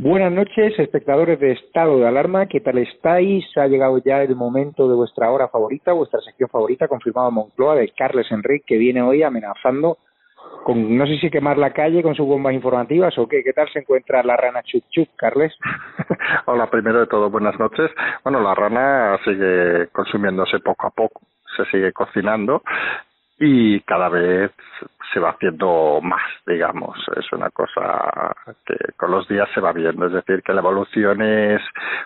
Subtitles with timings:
[0.00, 2.46] Buenas noches, espectadores de Estado de Alarma.
[2.46, 3.44] ¿Qué tal estáis?
[3.56, 7.88] Ha llegado ya el momento de vuestra hora favorita, vuestra sección favorita, confirmado Moncloa, de
[7.88, 9.98] Carles Enrique, que viene hoy amenazando
[10.62, 13.42] con, no sé si quemar la calle con sus bombas informativas o qué.
[13.42, 15.52] ¿Qué tal se encuentra la rana Chup Chup, Carles?
[16.46, 17.90] Hola, primero de todo, buenas noches.
[18.22, 21.22] Bueno, la rana sigue consumiéndose poco a poco,
[21.56, 22.62] se sigue cocinando
[23.36, 24.52] y cada vez
[25.12, 26.96] se va haciendo más, digamos.
[27.16, 28.34] Es una cosa
[28.66, 30.06] que con los días se va viendo.
[30.06, 31.62] Es decir, que la evolución es,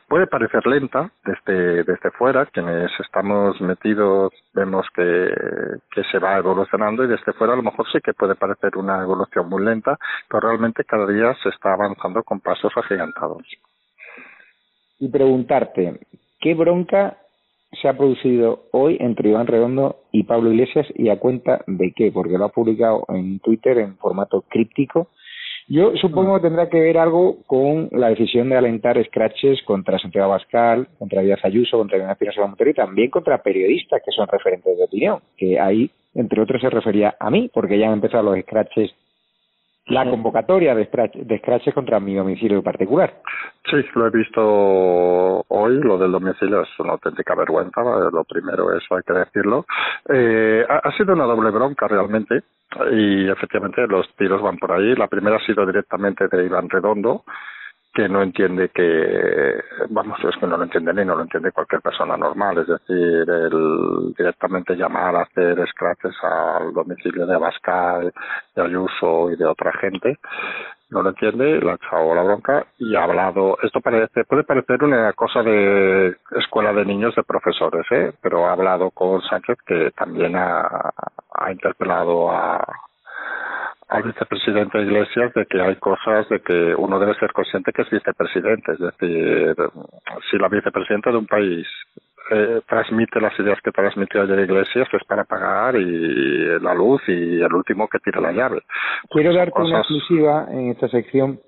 [0.09, 2.47] puede parecer lenta desde, desde fuera.
[2.47, 5.35] Quienes estamos metidos vemos que,
[5.91, 9.03] que se va evolucionando y desde fuera a lo mejor sí que puede parecer una
[9.03, 13.43] evolución muy lenta, pero realmente cada día se está avanzando con pasos agigantados.
[14.99, 15.99] Y preguntarte,
[16.39, 17.17] ¿qué bronca
[17.81, 22.13] se ha producido hoy entre Iván Redondo y Pablo Iglesias y a cuenta de qué,
[22.13, 25.09] porque lo ha publicado en Twitter en formato críptico.
[25.69, 30.31] Yo supongo que tendrá que ver algo con la decisión de alentar scratches contra Santiago
[30.31, 34.85] Bascal, contra Díaz Ayuso, contra Ignacio Montero y también contra periodistas que son referentes de
[34.85, 38.93] opinión, que ahí, entre otros, se refería a mí, porque ya han empezado los scratches
[39.87, 40.89] la convocatoria de,
[41.39, 43.15] scratches contra mi domicilio particular.
[43.69, 48.95] Sí, lo he visto hoy, lo del domicilio es una auténtica vergüenza, lo primero, eso
[48.95, 49.67] hay que decirlo.
[50.09, 52.43] Eh, ha, ha sido una doble bronca realmente
[52.91, 54.95] y efectivamente los tiros van por ahí.
[54.95, 57.25] La primera ha sido directamente de Iván Redondo,
[57.93, 61.83] que no entiende que, vamos, es que no lo entiende ni no lo entiende cualquier
[61.83, 68.13] persona normal, es decir, el directamente llamar a hacer scratches al domicilio de Abascal,
[68.57, 70.19] de Ayuso y de otra gente,
[70.91, 74.83] no lo entiende, le ha echado la bronca y ha hablado, esto parece, puede parecer
[74.85, 78.13] una cosa de escuela de niños de profesores, ¿eh?
[78.23, 80.93] pero ha hablado con Sánchez que también ha,
[81.35, 82.63] ha interpelado a,
[83.93, 87.91] al vicepresidente Iglesias de que hay cosas de que uno debe ser consciente que es
[87.91, 88.73] vicepresidente.
[88.73, 89.55] Es decir,
[90.31, 91.67] si la vicepresidenta de un país
[92.31, 97.43] eh, transmite las ideas que transmitió ayer Iglesias es para pagar y la luz y
[97.43, 98.63] el último que tira la llave.
[99.11, 101.39] Quiero darte una exclusiva en esta sección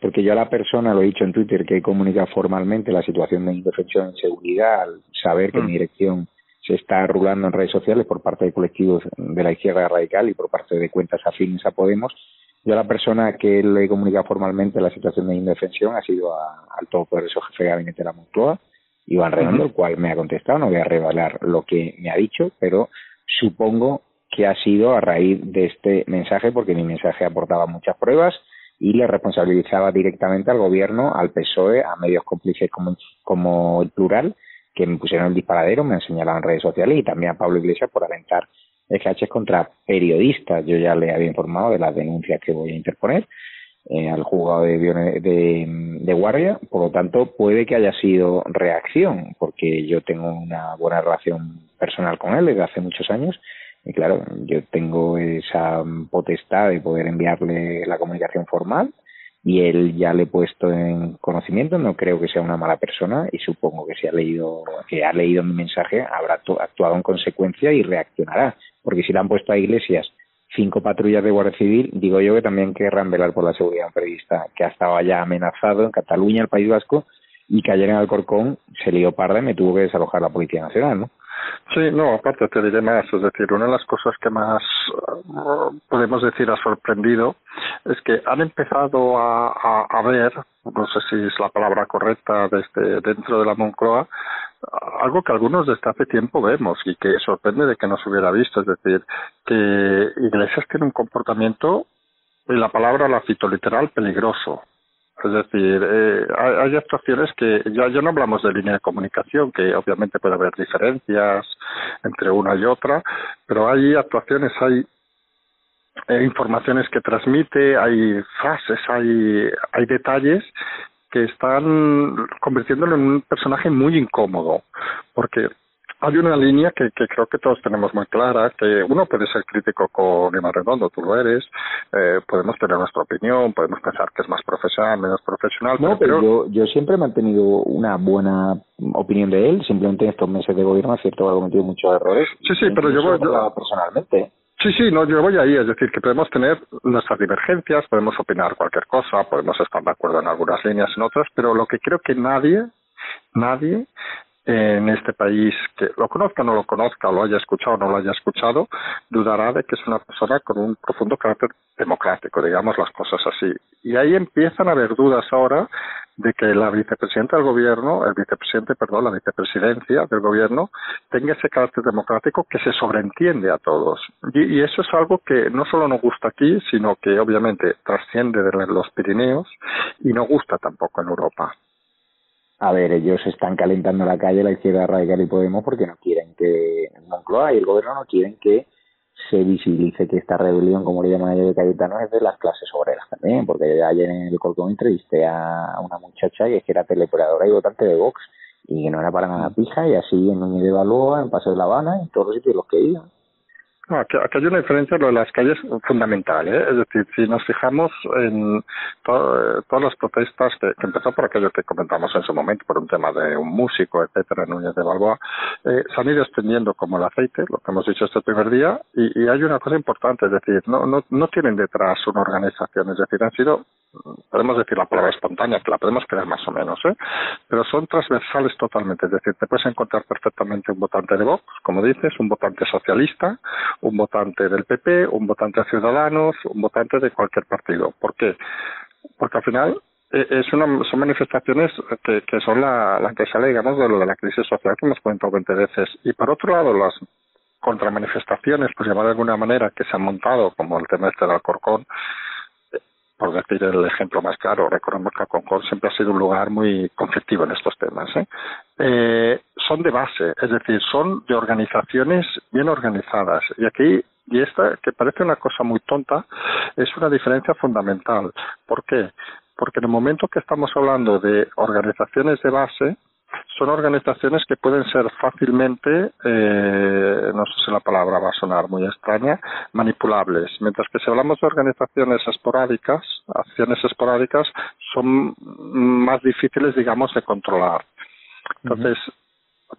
[0.00, 3.46] porque yo a la persona lo he dicho en Twitter que comunica formalmente la situación
[3.46, 5.72] de indefensión en seguridad al saber que mi mm.
[5.72, 6.28] dirección
[6.70, 10.34] se está rulando en redes sociales por parte de colectivos de la izquierda radical y
[10.34, 12.14] por parte de cuentas afines a Podemos.
[12.64, 16.86] Yo la persona que le he comunicado formalmente la situación de indefensión ha sido al
[16.88, 18.60] todopoderoso jefe de gabinete de la Moncloa,
[19.06, 22.16] Iván Redondo, el cual me ha contestado, no voy a revelar lo que me ha
[22.16, 22.88] dicho, pero
[23.26, 28.34] supongo que ha sido a raíz de este mensaje, porque mi mensaje aportaba muchas pruebas
[28.78, 34.36] y le responsabilizaba directamente al gobierno, al PSOE, a medios cómplices como, como el plural,
[34.74, 37.58] que me pusieron el disparadero, me han señalado en redes sociales y también a Pablo
[37.58, 38.48] Iglesias por alentar
[38.88, 40.64] escraches contra periodistas.
[40.66, 43.26] Yo ya le había informado de las denuncias que voy a interponer
[43.88, 45.66] eh, al juzgado de, de,
[46.00, 51.00] de, guardia, por lo tanto puede que haya sido reacción, porque yo tengo una buena
[51.00, 53.40] relación personal con él desde hace muchos años
[53.84, 58.92] y claro, yo tengo esa potestad de poder enviarle la comunicación formal
[59.42, 63.26] y él ya le he puesto en conocimiento, no creo que sea una mala persona
[63.32, 67.72] y supongo que si ha leído, que ha leído mi mensaje habrá actuado en consecuencia
[67.72, 70.06] y reaccionará, porque si le han puesto a Iglesias
[70.54, 74.46] cinco patrullas de Guardia Civil, digo yo que también querrán velar por la seguridad periodista
[74.54, 77.06] que ha estado allá amenazado en Cataluña, el País Vasco,
[77.48, 80.62] y que ayer en Alcorcón se lió parda y me tuvo que desalojar la Policía
[80.62, 81.10] Nacional, ¿no?
[81.74, 84.62] Sí, no, aparte te diré más, es decir, una de las cosas que más
[85.26, 87.36] uh, podemos decir ha sorprendido
[87.84, 90.32] es que han empezado a, a, ver,
[90.64, 94.08] no sé si es la palabra correcta desde dentro de la Moncloa,
[95.00, 98.30] algo que algunos desde hace tiempo vemos y que sorprende de que no se hubiera
[98.30, 99.04] visto, es decir,
[99.46, 101.86] que Iglesias tiene un comportamiento,
[102.48, 104.62] y la palabra la cito literal, peligroso.
[105.22, 109.74] Es decir, eh, hay, actuaciones que ya, ya no hablamos de línea de comunicación, que
[109.74, 111.46] obviamente puede haber diferencias
[112.02, 113.02] entre una y otra,
[113.46, 114.84] pero hay actuaciones, hay
[116.08, 120.42] eh, informaciones que transmite, hay frases, hay, hay detalles
[121.10, 124.62] que están convirtiéndolo en un personaje muy incómodo,
[125.12, 125.48] porque
[126.00, 129.44] hay una línea que, que, creo que todos tenemos muy clara, que uno puede ser
[129.44, 131.44] crítico con Lima Redondo, tú lo eres,
[131.92, 135.76] eh, podemos tener nuestra opinión, podemos pensar que es más profesional, menos profesional.
[135.78, 138.54] No, pero, yo, yo siempre he mantenido una buena
[138.94, 141.94] opinión de él, simplemente en estos meses de gobierno es cierto que ha cometido muchos
[141.94, 142.28] errores.
[142.40, 144.32] Sí, sí, pero yo, yo personalmente.
[144.62, 148.56] Sí, sí, no, yo voy ahí, es decir, que podemos tener nuestras divergencias, podemos opinar
[148.56, 151.98] cualquier cosa, podemos estar de acuerdo en algunas líneas, en otras, pero lo que creo
[151.98, 152.66] que nadie,
[153.34, 153.86] nadie
[154.50, 157.88] en este país que lo conozca o no lo conozca, lo haya escuchado o no
[157.88, 158.68] lo haya escuchado,
[159.08, 163.52] dudará de que es una persona con un profundo carácter democrático, digamos las cosas así.
[163.82, 165.68] Y ahí empiezan a haber dudas ahora
[166.16, 170.70] de que la vicepresidenta del gobierno, el vicepresidente, perdón, la vicepresidencia del gobierno,
[171.10, 174.00] tenga ese carácter democrático que se sobreentiende a todos.
[174.34, 178.42] Y, y eso es algo que no solo nos gusta aquí, sino que obviamente trasciende
[178.42, 179.48] de los Pirineos
[180.00, 181.54] y no gusta tampoco en Europa
[182.62, 186.34] a ver, ellos están calentando la calle, la izquierda radical y Podemos, porque no quieren
[186.36, 188.66] que Moncloa y el gobierno no quieren que
[189.30, 192.68] se visibilice que esta rebelión, como le llaman ellos de Cayetano, es de las clases
[192.74, 197.50] obreras también, porque ayer en el Colcón entrevisté a una muchacha que era teleoperadora y
[197.50, 198.20] votante de Vox,
[198.64, 201.50] y que no era para nada pija, y así en Núñez de Balboa, en Paso
[201.50, 203.04] de La Habana, en todos los sitios los que iban.
[203.90, 206.64] No, aquí, hay una diferencia, lo de las calles fundamental, ¿eh?
[206.70, 208.62] es decir, si nos fijamos en
[209.02, 213.10] todas las protestas que, empezó por aquello que comentamos en su momento, por un tema
[213.10, 215.18] de un músico, etcétera, Núñez de Balboa,
[215.64, 218.80] eh, se han ido extendiendo como el aceite, lo que hemos dicho este primer día,
[218.94, 222.90] y, y hay una cosa importante, es decir, no, no, no tienen detrás una organización,
[222.90, 223.64] es decir, han sido
[224.30, 226.94] podemos decir la palabra espontánea, que la podemos creer más o menos, ¿eh?
[227.48, 229.06] pero son transversales totalmente.
[229.06, 233.38] Es decir, te puedes encontrar perfectamente un votante de Vox, como dices, un votante socialista,
[233.80, 237.92] un votante del PP, un votante de Ciudadanos, un votante de cualquier partido.
[237.98, 238.36] ¿Por qué?
[239.18, 239.82] Porque al final
[240.12, 241.72] eh, es una, son manifestaciones
[242.04, 245.00] que, son la, la que sale, digamos, de lo de la crisis social que hemos
[245.00, 245.88] comentado 20 veces.
[246.04, 246.94] Y por otro lado, las
[247.60, 251.34] contramanifestaciones, pues llamar de alguna manera, que se han montado, como el tema este del
[251.34, 251.84] Alcorcón,
[253.20, 256.88] por decir el ejemplo más claro, recordemos que Concord siempre ha sido un lugar muy
[256.94, 258.26] conflictivo en estos temas, ¿eh?
[258.78, 259.40] ¿eh?
[259.68, 263.44] son de base, es decir, son de organizaciones bien organizadas.
[263.58, 266.24] Y aquí, y esta, que parece una cosa muy tonta,
[266.76, 268.32] es una diferencia fundamental.
[268.66, 269.10] ¿Por qué?
[269.54, 272.96] Porque en el momento que estamos hablando de organizaciones de base,
[273.58, 278.68] son organizaciones que pueden ser fácilmente, eh, no sé si la palabra va a sonar
[278.68, 279.38] muy extraña,
[279.72, 283.02] manipulables, mientras que si hablamos de organizaciones esporádicas,
[283.34, 284.46] acciones esporádicas,
[284.94, 287.84] son más difíciles, digamos, de controlar.
[288.62, 288.98] Entonces,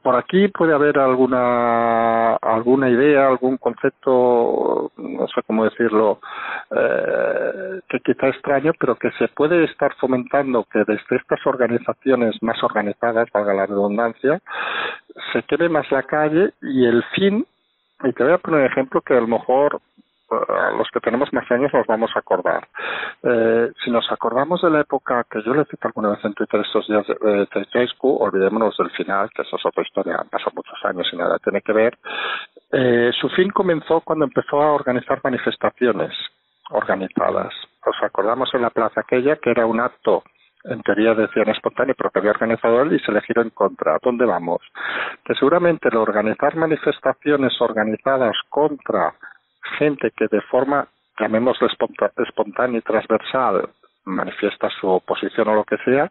[0.02, 6.20] por aquí puede haber alguna alguna idea, algún concepto, no sé cómo decirlo,
[6.72, 12.62] eh, que quizá extraño, pero que se puede estar fomentando que desde estas organizaciones más
[12.64, 14.40] organizadas, valga la redundancia,
[15.34, 17.46] se quede más la calle y el fin,
[18.04, 19.82] y te voy a poner un ejemplo que a lo mejor
[20.32, 22.68] a los que tenemos más años nos vamos a acordar.
[23.24, 26.62] Eh, si nos acordamos de la época que yo le cito alguna vez en Twitter
[26.62, 31.08] estos días de Ceausescu, olvidémonos del final, que eso es otra historia, han muchos años
[31.12, 31.98] y nada tiene que ver.
[32.72, 36.12] Eh, su fin comenzó cuando empezó a organizar manifestaciones
[36.70, 37.54] organizadas.
[37.86, 40.24] Nos acordamos en la plaza aquella que era un acto
[40.64, 43.96] en teoría decían espontáneo, pero que había organizado él y se le giró en contra.
[43.96, 44.62] ¿A dónde vamos?
[45.26, 49.14] Que seguramente el organizar manifestaciones organizadas contra
[49.78, 50.88] gente que de forma,
[51.20, 53.70] llamémoslo espontánea y transversal,
[54.06, 56.10] manifiesta su oposición o lo que sea,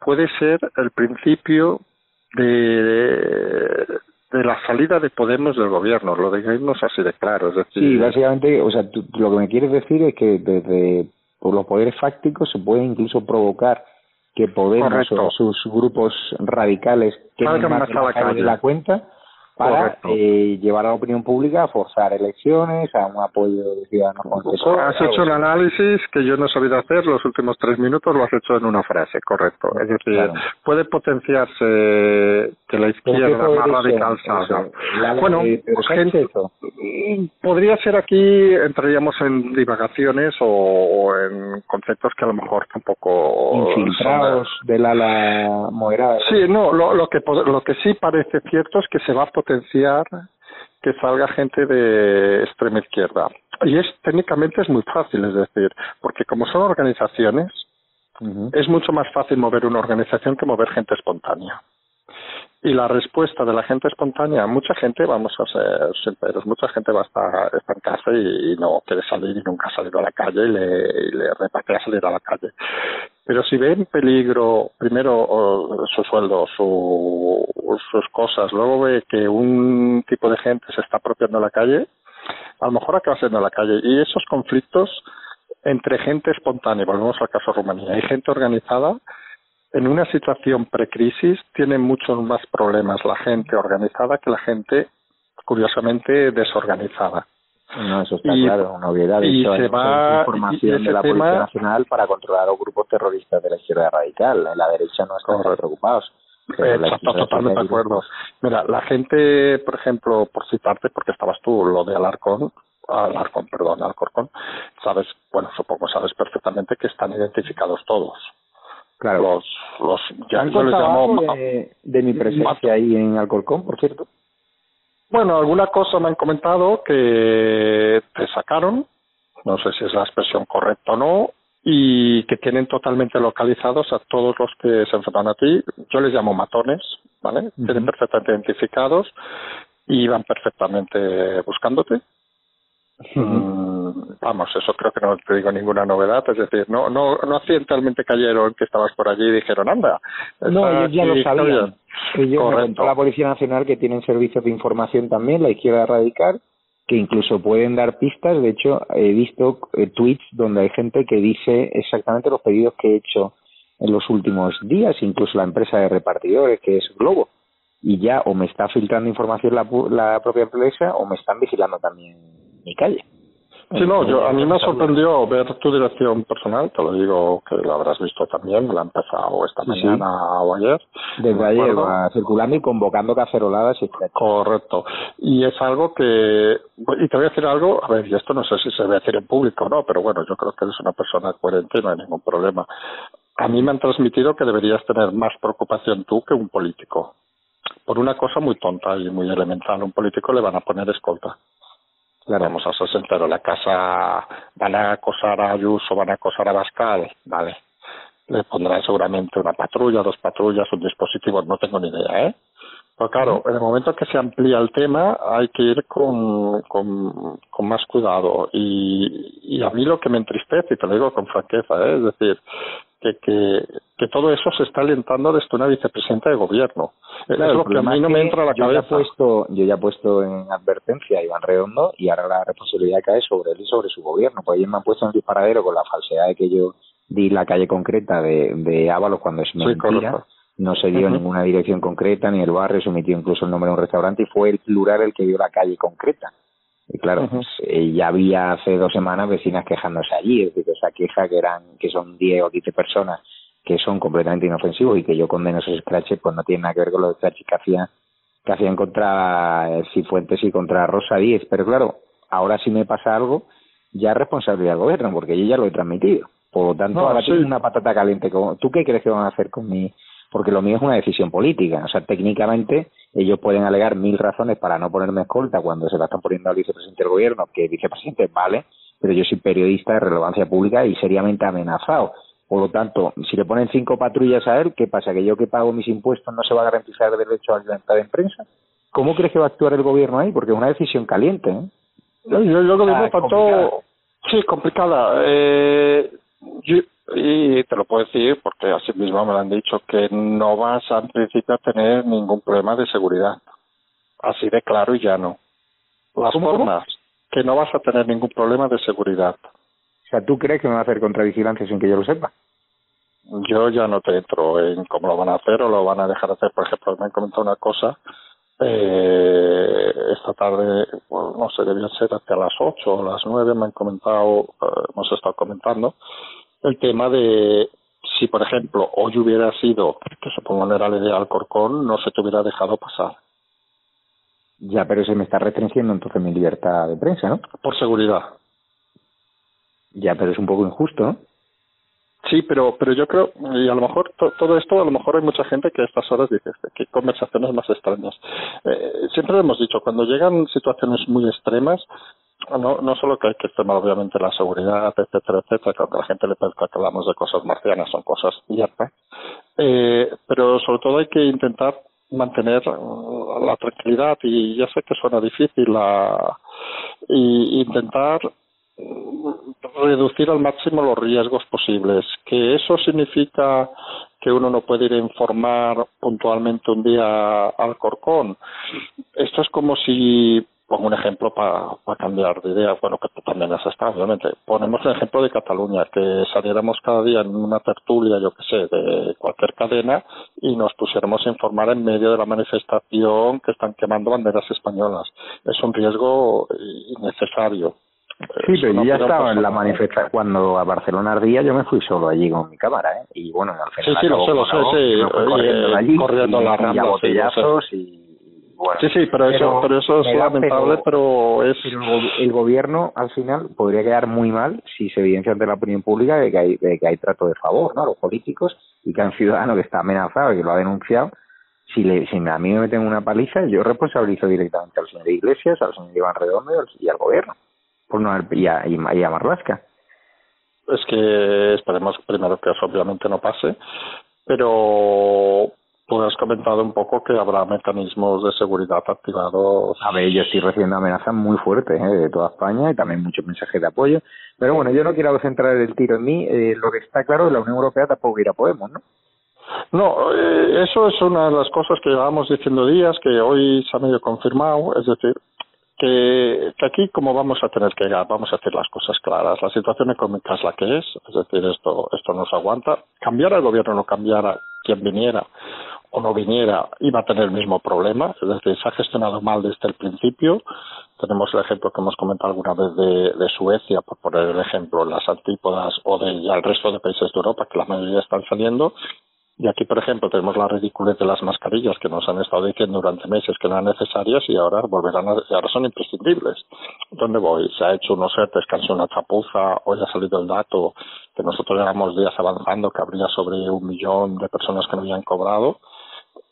[0.00, 1.80] puede ser el principio
[2.34, 3.86] de,
[4.32, 7.48] de la salida de Podemos del gobierno, lo digamos así de claro.
[7.48, 11.06] Es decir, sí, básicamente, o sea, lo que me quieres decir es que desde
[11.38, 13.84] por los poderes fácticos se puede incluso provocar
[14.34, 19.08] que Podemos o sus grupos radicales que más la, la cuenta
[19.56, 24.26] para eh, llevar a la opinión pública a forzar elecciones, a un apoyo de ciudadanos
[24.78, 28.24] Has hecho el análisis que yo no he sabido hacer, los últimos tres minutos lo
[28.24, 29.68] has hecho en una frase, correcto.
[29.80, 30.30] Es decir,
[30.62, 34.68] puede potenciarse que la izquierda más radical salga.
[35.20, 36.26] Bueno, pues, gente,
[37.40, 43.72] podría ser aquí, entraríamos en divagaciones o, en conceptos que a lo mejor tampoco...
[43.74, 46.18] Infiltrados del ala moderada.
[46.28, 49.26] Sí, no, lo, lo, que, lo que sí parece cierto es que se va a
[49.46, 50.04] potenciar
[50.82, 53.28] que salga gente de extrema izquierda.
[53.62, 57.50] Y es técnicamente es muy fácil, es decir, porque como son organizaciones,
[58.52, 61.60] es mucho más fácil mover una organización que mover gente espontánea.
[62.62, 66.90] y la respuesta de la gente espontánea, mucha gente, vamos a ser sinceros, mucha gente
[66.90, 70.02] va a estar, está en casa y, no quiere salir y nunca ha salido a
[70.02, 72.50] la calle y le, y le repatea salir a la calle.
[73.24, 77.46] Pero si ve en peligro, primero su sueldo, su,
[77.90, 81.86] sus cosas, luego ve que un tipo de gente se está apropiando la calle,
[82.60, 83.80] a lo mejor acaba siendo la calle.
[83.82, 84.90] Y esos conflictos
[85.64, 88.96] entre gente espontánea, volvemos al caso de Rumanía, y gente organizada,
[89.72, 94.88] en una situación precrisis tienen muchos más problemas la gente organizada que la gente,
[95.44, 97.26] curiosamente, desorganizada.
[97.76, 99.20] No, eso está claro, una obviedad.
[99.22, 103.50] y se va información de la Policía Nacional para controlar a los grupos terroristas de
[103.50, 104.44] la izquierda radical.
[104.56, 106.10] La derecha no están preocupados.
[106.48, 108.02] Exacto, totalmente de acuerdo.
[108.40, 112.52] Mira, la gente, por ejemplo, por citarte, porque estabas tú, lo de Alarcón,
[112.88, 114.30] Alarcón, perdón, Alcorcón,
[114.82, 118.16] sabes, bueno, supongo sabes perfectamente que están identificados todos.
[118.98, 119.22] Claro.
[119.22, 119.44] Los,
[119.80, 120.00] los,
[120.30, 124.06] ya yo les llamo de, de mi presencia ahí en Alcorcón, por cierto.
[125.10, 128.86] Bueno, alguna cosa me han comentado que te sacaron,
[129.44, 131.30] no sé si es la expresión correcta o no,
[131.68, 135.60] y que tienen totalmente localizados a todos los que se enfrentan a ti.
[135.90, 136.80] Yo les llamo matones,
[137.20, 137.50] ¿vale?
[137.56, 139.12] Tienen perfectamente identificados
[139.88, 142.02] y van perfectamente buscándote.
[143.16, 143.90] Mm,
[144.22, 148.04] vamos, eso creo que no te digo ninguna novedad, es decir, no no no accidentalmente
[148.04, 150.00] cayeron que estabas por allí y dijeron, anda.
[150.40, 151.74] No, ellos ya lo sabían.
[152.14, 156.40] Ellos la Policía Nacional que tienen servicios de información también, la izquierda radical,
[156.86, 158.40] que incluso pueden dar pistas.
[158.40, 162.92] De hecho, he visto eh, tweets donde hay gente que dice exactamente los pedidos que
[162.92, 163.34] he hecho
[163.78, 167.28] en los últimos días, incluso la empresa de repartidores que es Globo.
[167.82, 171.78] Y ya o me está filtrando información la, la propia empresa o me están vigilando
[171.78, 172.16] también
[172.64, 173.04] mi calle.
[173.72, 177.56] Sí, no, yo, a mí me sorprendió ver tu dirección personal, te lo digo que
[177.56, 180.80] lo habrás visto también, la ha empezado esta mañana o ayer.
[181.18, 184.84] Desde ayer va circulando y convocando caceroladas y Correcto.
[185.18, 188.44] Y es algo que, y te voy a decir algo, a ver, y esto no
[188.44, 190.78] sé si se debe decir en público o no, pero bueno, yo creo que eres
[190.78, 192.64] una persona coherente y no hay ningún problema.
[193.38, 197.14] A mí me han transmitido que deberías tener más preocupación tú que un político.
[197.84, 201.36] Por una cosa muy tonta y muy elemental, un político le van a poner escolta.
[202.26, 202.44] Claro.
[202.44, 206.52] Vamos a ser sinceros, la casa van a acosar a Ayuso, van a acosar a
[206.52, 207.56] Bascal, vale.
[208.26, 212.34] Le pondrán seguramente una patrulla, dos patrullas, un dispositivo, no tengo ni idea, ¿eh?
[212.98, 217.38] Pero claro, en el momento que se amplía el tema hay que ir con, con,
[217.50, 218.48] con más cuidado.
[218.52, 221.96] Y, y a mí lo que me entristece, y te lo digo con franqueza, ¿eh?
[221.96, 222.38] es decir,
[223.00, 223.64] que, que,
[223.98, 226.92] que todo eso se está alentando desde una vicepresidenta de gobierno.
[227.28, 228.82] es lo que a mí no me entra a la cabeza.
[228.82, 233.00] Ya puesto, yo ya he puesto en advertencia a Iván Redondo y ahora la responsabilidad
[233.04, 234.42] cae sobre él y sobre su gobierno.
[234.44, 236.74] Pues ellos me han puesto en disparadero con la falsedad de que yo
[237.08, 240.24] di la calle concreta de, de Ábalos cuando es mentira.
[240.58, 243.74] No se dio ninguna dirección concreta, ni el barrio, se omitió incluso el nombre de
[243.74, 246.32] un restaurante y fue el plural el que dio la calle concreta.
[246.88, 250.92] Y claro, pues, eh, ya había hace dos semanas vecinas quejándose allí, es decir, esa
[250.92, 253.20] queja que eran, que son 10 o 15 personas
[253.66, 256.80] que son completamente inofensivos y que yo condeno esos scratches, pues no tiene nada que
[256.80, 257.88] ver con los scratches que hacían,
[258.44, 261.42] que hacían contra Cifuentes y contra Rosa Díez.
[261.50, 261.96] Pero claro,
[262.30, 263.48] ahora si me pasa algo,
[263.92, 266.28] ya es responsabilidad del gobierno, porque yo ya lo he transmitido.
[266.52, 267.32] Por lo tanto, ahora sí.
[267.32, 268.30] una patata caliente.
[268.30, 269.92] ¿Tú qué crees que van a hacer con mi,
[270.30, 271.82] porque lo mío es una decisión política.
[271.84, 276.04] O sea, técnicamente ellos pueden alegar mil razones para no ponerme escolta cuando se la
[276.04, 278.66] están poniendo al vicepresidente del gobierno, que vicepresidente vale,
[279.00, 282.12] pero yo soy periodista de relevancia pública y seriamente amenazado.
[282.48, 285.12] Por lo tanto, si le ponen cinco patrullas a él, ¿qué pasa?
[285.12, 287.64] ¿Que yo que pago mis impuestos no se va a garantizar el derecho a la
[287.64, 288.44] libertad de prensa?
[288.92, 290.30] ¿Cómo crees que va a actuar el gobierno ahí?
[290.30, 291.50] Porque es una decisión caliente.
[291.50, 291.68] ¿eh?
[292.28, 293.82] Creo que tanto...
[294.30, 295.22] Sí, complicada.
[295.24, 296.10] Eh,
[296.64, 296.76] yo,
[297.14, 300.82] y te lo puedo decir porque así mismo me lo han dicho que no vas
[300.90, 303.36] a, en principio a tener ningún problema de seguridad.
[304.22, 305.38] Así de claro y llano.
[306.16, 306.86] Las formas,
[307.30, 309.36] que no vas a tener ningún problema de seguridad.
[309.44, 312.32] O sea, ¿tú crees que me va a hacer contravigilancia sin que yo lo sepa?
[313.48, 316.08] Yo ya no te entro en cómo lo van a hacer o lo van a
[316.08, 316.50] dejar hacer.
[316.52, 317.98] Por ejemplo, me han comentado una cosa.
[318.60, 323.72] Eh, esta tarde, no sé, debía ser hasta las ocho o las nueve, me han
[323.72, 325.94] comentado, eh, hemos estado comentando,
[326.62, 327.68] el tema de
[328.18, 332.10] si, por ejemplo, hoy hubiera sido, que supongo era la idea de Alcorcón, no se
[332.10, 333.16] te hubiera dejado pasar.
[334.58, 337.40] Ya, pero se me está restringiendo entonces mi libertad de prensa, ¿no?
[337.62, 338.22] Por seguridad.
[339.92, 341.16] Ya, pero es un poco injusto, ¿no?
[342.30, 345.22] Sí, pero pero yo creo, y a lo mejor todo esto, a lo mejor hay
[345.22, 348.14] mucha gente que a estas horas dice, qué conversaciones más extrañas.
[348.64, 351.80] Eh, siempre lo hemos dicho, cuando llegan situaciones muy extremas,
[352.58, 356.04] no, no solo que hay que extremar obviamente la seguridad, etcétera, etcétera, que a la
[356.04, 358.92] gente le parezca hablamos de cosas marcianas, son cosas ciertas,
[359.58, 365.20] eh, pero sobre todo hay que intentar mantener la tranquilidad y ya sé que suena
[365.20, 366.38] difícil la,
[367.08, 368.20] y intentar
[369.82, 372.04] reducir al máximo los riesgos posibles.
[372.24, 373.68] Que eso significa
[374.20, 378.36] que uno no puede ir a informar puntualmente un día al Corcón.
[379.14, 383.52] Esto es como si pongo un ejemplo para cambiar de idea, bueno, que tú también
[383.52, 384.28] has estado, obviamente.
[384.44, 388.56] Ponemos el ejemplo de Cataluña, que saliéramos cada día en una tertulia, yo que sé,
[388.56, 390.04] de cualquier cadena
[390.40, 395.08] y nos pusiéramos a informar en medio de la manifestación que están quemando banderas españolas.
[395.44, 396.48] Es un riesgo
[396.98, 397.74] innecesario.
[398.18, 401.80] Sí, pero yo ya estaba en la manifestación cuando a Barcelona ardía, yo me fui
[401.82, 403.06] solo allí con mi cámara, ¿eh?
[403.14, 404.00] Y bueno, al final.
[404.00, 405.02] Sí, sí, lo sé, lo sé, sí.
[405.12, 407.95] Corriendo, allí, corriendo la y, botellazos y
[408.56, 411.56] bueno, sí, sí, pero, eso, pero eso es lamentable, pero, es...
[412.18, 416.16] el gobierno, al final, podría quedar muy mal si se evidencia ante la opinión pública
[416.16, 417.82] de que hay, de que hay trato de favor, ¿no?
[417.82, 420.56] A los políticos y que hay un ciudadano que está amenazado y que lo ha
[420.56, 421.10] denunciado.
[421.74, 425.60] Si, le, si a mí me meten una paliza, yo responsabilizo directamente al señor Iglesias,
[425.60, 427.34] al señor Iván Redondo y al gobierno,
[427.88, 429.60] por no y, a, y, y a Marlasca.
[430.68, 433.56] Es que esperemos primero que eso obviamente no pase,
[434.24, 435.52] pero
[435.88, 439.78] Tú has comentado un poco que habrá mecanismos de seguridad activados.
[439.82, 441.84] A ver, yo estoy recibiendo amenazas muy fuertes ¿eh?
[441.84, 444.00] de toda España y también muchos mensajes de apoyo.
[444.36, 446.26] Pero bueno, yo no quiero centrar el tiro en mí.
[446.28, 448.80] Eh, lo que está claro es que la Unión Europea tampoco irá Podemos, ¿no?
[449.70, 453.76] No, eh, eso es una de las cosas que llevamos diciendo días, que hoy se
[453.76, 454.74] ha medio confirmado.
[454.74, 455.14] Es decir,
[455.78, 459.50] que, que, aquí como vamos a tener que vamos a hacer las cosas claras la
[459.50, 463.74] situación económica es la que es es decir esto esto nos aguanta cambiara el gobierno
[463.74, 465.26] no cambiara quien viniera
[465.90, 469.42] o no viniera iba a tener el mismo problema, es decir, se ha gestionado mal
[469.42, 470.42] desde el principio.
[470.98, 474.84] Tenemos el ejemplo que hemos comentado alguna vez de, de Suecia, por poner el ejemplo,
[474.84, 478.72] las antípodas o del resto de países de Europa, que la mayoría están saliendo.
[479.38, 482.80] Y aquí, por ejemplo, tenemos la ridiculez de las mascarillas que nos han estado diciendo
[482.80, 485.14] durante meses que no eran necesarias y ahora volverán a,
[485.52, 486.36] son imprescindibles.
[486.90, 487.46] ¿Dónde voy?
[487.58, 490.72] Se ha hecho unos ERTES que una chapuza, hoy ha salido el dato
[491.14, 495.02] que nosotros llevamos días avanzando que habría sobre un millón de personas que no habían
[495.02, 495.58] cobrado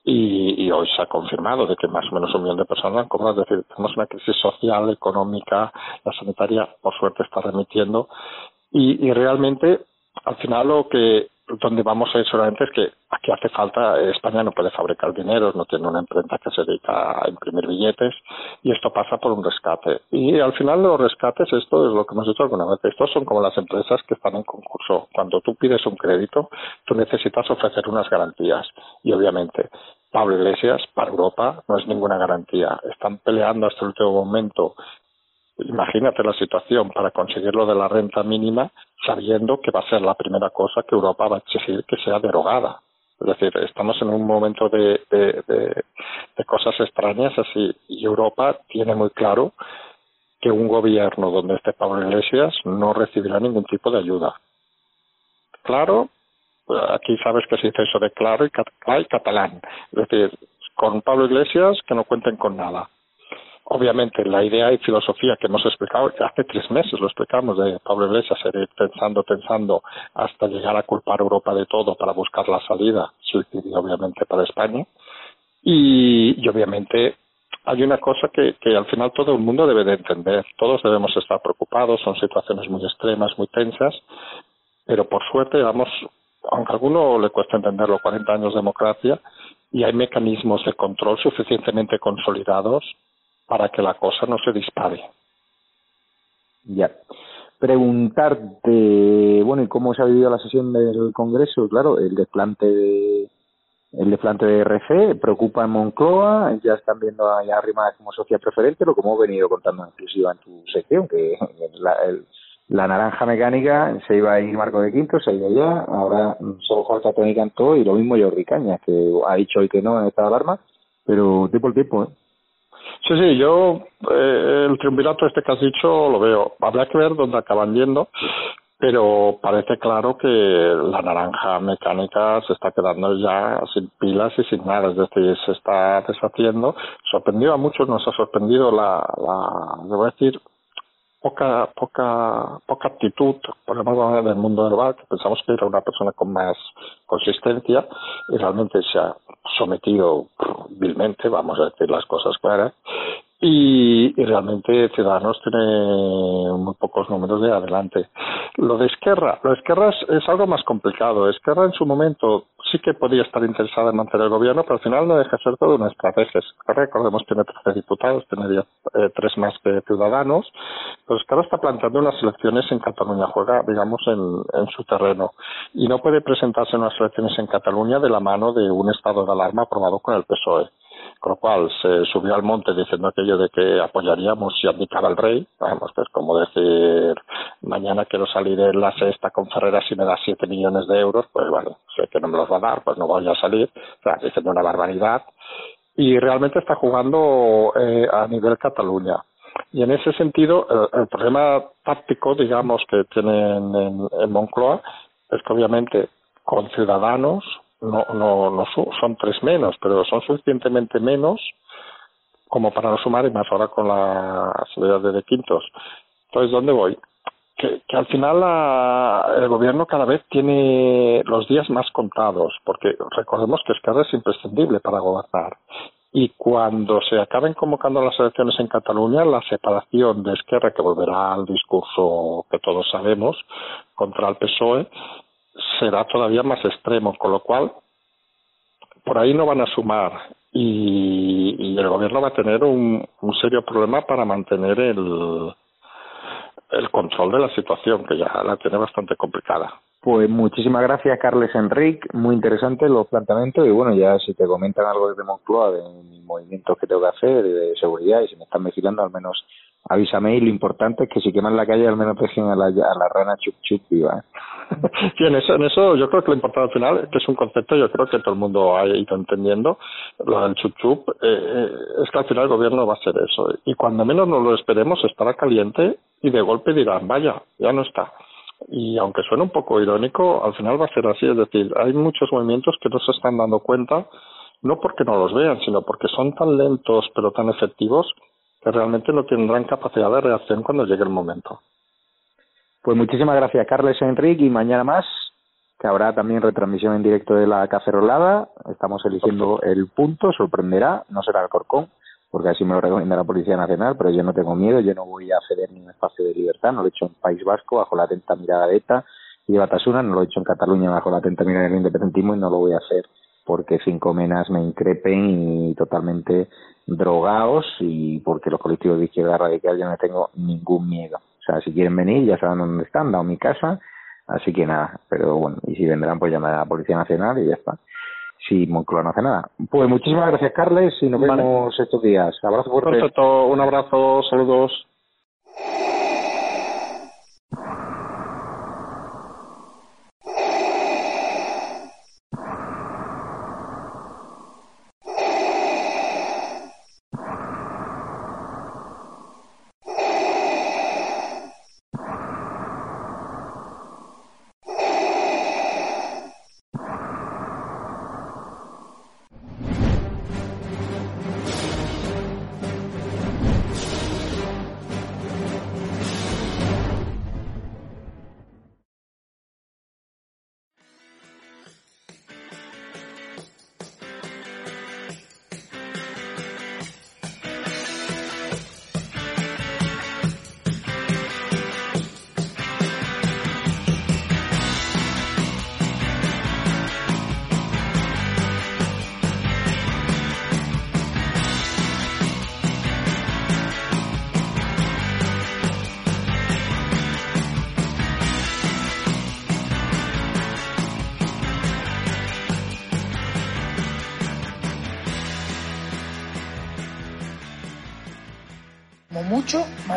[0.04, 3.02] y, y, hoy se ha confirmado de que más o menos un millón de personas
[3.02, 3.42] han cobrado.
[3.42, 5.72] Es decir, tenemos una crisis social, económica,
[6.04, 8.08] la sanitaria, por suerte, está remitiendo.
[8.70, 9.80] Y, y realmente,
[10.24, 14.42] al final, lo que donde vamos a ir solamente es que aquí hace falta, España
[14.42, 18.14] no puede fabricar dinero, no tiene una empresa que se dedica a imprimir billetes
[18.62, 20.00] y esto pasa por un rescate.
[20.10, 23.24] Y al final los rescates, esto es lo que hemos dicho alguna vez, estos son
[23.24, 25.08] como las empresas que están en concurso.
[25.12, 26.48] Cuando tú pides un crédito,
[26.86, 28.66] tú necesitas ofrecer unas garantías
[29.02, 29.68] y obviamente
[30.10, 32.78] Pablo Iglesias para Europa no es ninguna garantía.
[32.90, 34.74] Están peleando hasta el último momento
[35.58, 38.70] Imagínate la situación para conseguir lo de la renta mínima
[39.06, 42.18] sabiendo que va a ser la primera cosa que Europa va a exigir que sea
[42.18, 42.80] derogada.
[43.20, 45.00] Es decir, estamos en un momento de,
[46.46, 49.52] cosas extrañas así y Europa tiene muy claro
[50.40, 54.34] que un gobierno donde esté Pablo Iglesias no recibirá ningún tipo de ayuda.
[55.62, 56.08] Claro,
[56.88, 59.60] aquí sabes que se dice eso de claro y catalán.
[59.92, 60.36] Es decir,
[60.74, 62.88] con Pablo Iglesias que no cuenten con nada
[63.64, 68.06] obviamente la idea y filosofía que hemos explicado, hace tres meses lo explicamos de Pablo
[68.06, 68.38] Iglesias,
[68.76, 69.82] pensando, pensando
[70.14, 74.44] hasta llegar a culpar a Europa de todo para buscar la salida, suicidio obviamente para
[74.44, 74.84] España.
[75.62, 77.16] Y, y obviamente
[77.64, 81.16] hay una cosa que, que al final todo el mundo debe de entender, todos debemos
[81.16, 83.94] estar preocupados, son situaciones muy extremas, muy tensas,
[84.84, 85.88] pero por suerte vamos,
[86.50, 89.18] aunque a alguno le cuesta entenderlo, 40 años de democracia,
[89.72, 92.84] y hay mecanismos de control suficientemente consolidados
[93.46, 95.02] para que la cosa no se dispare.
[96.64, 96.90] Ya.
[97.58, 101.68] Preguntarte, bueno, ¿y cómo se ha vivido la sesión del Congreso?
[101.68, 103.30] Claro, el desplante de
[103.98, 108.84] el desplante de RC preocupa en Moncloa, ya están viendo a Arrima como socia preferente,
[108.84, 111.38] lo como he venido contando inclusive en tu sección, que
[111.78, 111.96] la,
[112.68, 116.36] la naranja mecánica se iba a ir Marco de Quinto, se ha ido ya, ahora
[116.60, 120.00] solo falta Tony Cantó y lo mismo Jordi Cañas, que ha dicho hoy que no
[120.00, 120.58] en esta alarma,
[121.04, 122.08] pero tipo el tiempo, ¿eh?
[123.06, 126.54] Sí, sí, yo eh, el triunvirato este que has dicho lo veo.
[126.60, 128.08] Habría que ver dónde acaban yendo,
[128.78, 134.64] pero parece claro que la naranja mecánica se está quedando ya sin pilas y sin
[134.64, 136.74] nada, es decir, se está deshaciendo.
[137.10, 140.40] Sorprendió a muchos, nos ha sorprendido la, la, a decir,
[141.24, 145.80] poca, poca, poca actitud, por ejemplo, del mundo del bar, que pensamos que era una
[145.80, 146.54] persona con más
[147.06, 147.88] consistencia
[148.28, 149.16] y realmente se ha
[149.56, 150.26] sometido
[150.68, 152.74] vilmente, vamos a decir las cosas claras,
[153.40, 158.08] y, realmente Ciudadanos tiene muy pocos números de adelante.
[158.56, 161.28] Lo de Esquerra, lo de Esquerra es, algo más complicado.
[161.28, 164.80] Esquerra en su momento sí que podía estar interesada en mantener el gobierno, pero al
[164.80, 166.40] final no deja de ser toda una estrategia.
[166.66, 170.50] Recordemos tiene 13 diputados, tiene eh, tres más que Ciudadanos,
[171.06, 175.32] pero Esquerra está planteando unas elecciones en Cataluña, juega, digamos, en, en su terreno.
[175.74, 179.26] Y no puede presentarse en unas elecciones en Cataluña de la mano de un estado
[179.26, 180.70] de alarma aprobado con el PSOE
[181.24, 185.16] con lo cual se subió al monte diciendo aquello de que apoyaríamos si abdicaba el
[185.16, 187.14] rey, vamos, pues como decir,
[187.62, 191.24] mañana quiero salir en la sexta con Ferreras y me da siete millones de euros,
[191.32, 193.70] pues bueno, sé que no me los va a dar, pues no voy a salir,
[193.74, 195.22] o sea, diciendo una barbaridad,
[195.96, 199.16] y realmente está jugando eh, a nivel Cataluña.
[199.72, 204.82] Y en ese sentido, el, problema táctico, digamos, que tienen en, en Moncloa
[205.30, 206.10] es que obviamente
[206.42, 207.42] con Ciudadanos,
[207.84, 208.64] no, no, no
[209.00, 211.40] son tres menos, pero son suficientemente menos
[212.48, 215.64] como para no sumar y más ahora con la salida de, quintos.
[216.26, 216.96] Entonces, ¿dónde voy?
[217.56, 222.94] Que, que al final la, el gobierno cada vez tiene los días más contados, porque
[223.16, 225.56] recordemos que Esquerra es imprescindible para gobernar.
[226.12, 231.34] Y cuando se acaben convocando las elecciones en Cataluña, la separación de Esquerra, que volverá
[231.34, 233.36] al discurso que todos sabemos,
[233.96, 234.86] contra el PSOE,
[235.84, 237.72] será todavía más extremo, con lo cual
[239.04, 240.12] por ahí no van a sumar
[240.50, 243.06] y, y el gobierno va a tener un,
[243.40, 245.52] serio problema para mantener el,
[246.70, 249.80] el control de la situación, que ya la tiene bastante complicada.
[250.00, 252.06] Pues muchísimas gracias, Carles Enrique.
[252.12, 253.66] Muy interesante los planteamientos.
[253.66, 257.08] Y bueno, ya si te comentan algo desde Moncloa, de mis movimientos que tengo que
[257.08, 259.44] hacer, de seguridad, y si me están vigilando, al menos
[259.88, 260.36] avísame.
[260.36, 262.70] Y lo importante es que si queman la calle, al menos dejen a la, a
[262.98, 264.18] la rana chup chup viva.
[264.18, 264.22] ¿eh?
[265.18, 267.34] Sí, en eso, en eso yo creo que lo importante al final, que es un
[267.34, 269.78] concepto, yo creo que todo el mundo ha ido entendiendo,
[270.24, 271.68] lo del chup chup, eh, eh,
[272.02, 273.52] es que al final el gobierno va a hacer eso.
[273.66, 277.82] Y cuando menos nos lo esperemos, estará caliente y de golpe dirán, vaya, ya no
[277.82, 278.12] está
[278.68, 281.92] y aunque suene un poco irónico, al final va a ser así, es decir, hay
[281.92, 284.06] muchos movimientos que no se están dando cuenta,
[284.62, 288.10] no porque no los vean, sino porque son tan lentos pero tan efectivos
[288.64, 291.60] que realmente no tendrán capacidad de reacción cuando llegue el momento.
[292.82, 295.04] Pues muchísimas gracias, Carles Enrique, y mañana más,
[295.78, 298.48] que habrá también retransmisión en directo de la cacerolada.
[298.70, 301.88] Estamos eligiendo el punto, sorprenderá, no será el Corcón
[302.34, 305.04] porque así me lo recomienda la Policía Nacional, pero yo no tengo miedo, yo no
[305.04, 307.76] voy a ceder ni un espacio de libertad, no lo he hecho en País Vasco
[307.76, 309.04] bajo la atenta mirada de ETA
[309.46, 312.34] y de Batasuna, no lo he hecho en Cataluña bajo la atenta mirada del independentismo
[312.34, 313.06] y no lo voy a hacer
[313.44, 316.48] porque cinco menas me increpen y totalmente
[316.86, 321.18] drogados y porque los colectivos de izquierda radical yo no tengo ningún miedo.
[321.18, 323.80] O sea, si quieren venir ya saben dónde están, dado mi casa,
[324.26, 327.46] así que nada, pero bueno, y si vendrán pues llamar a la Policía Nacional y
[327.46, 327.76] ya está
[328.48, 329.48] si Moncloa no hace nada.
[329.70, 332.36] Pues muchísimas gracias, Carles, y nos vemos estos días.
[332.42, 332.90] Abrazo fuerte.
[332.90, 334.86] Perfecto, un abrazo, saludos.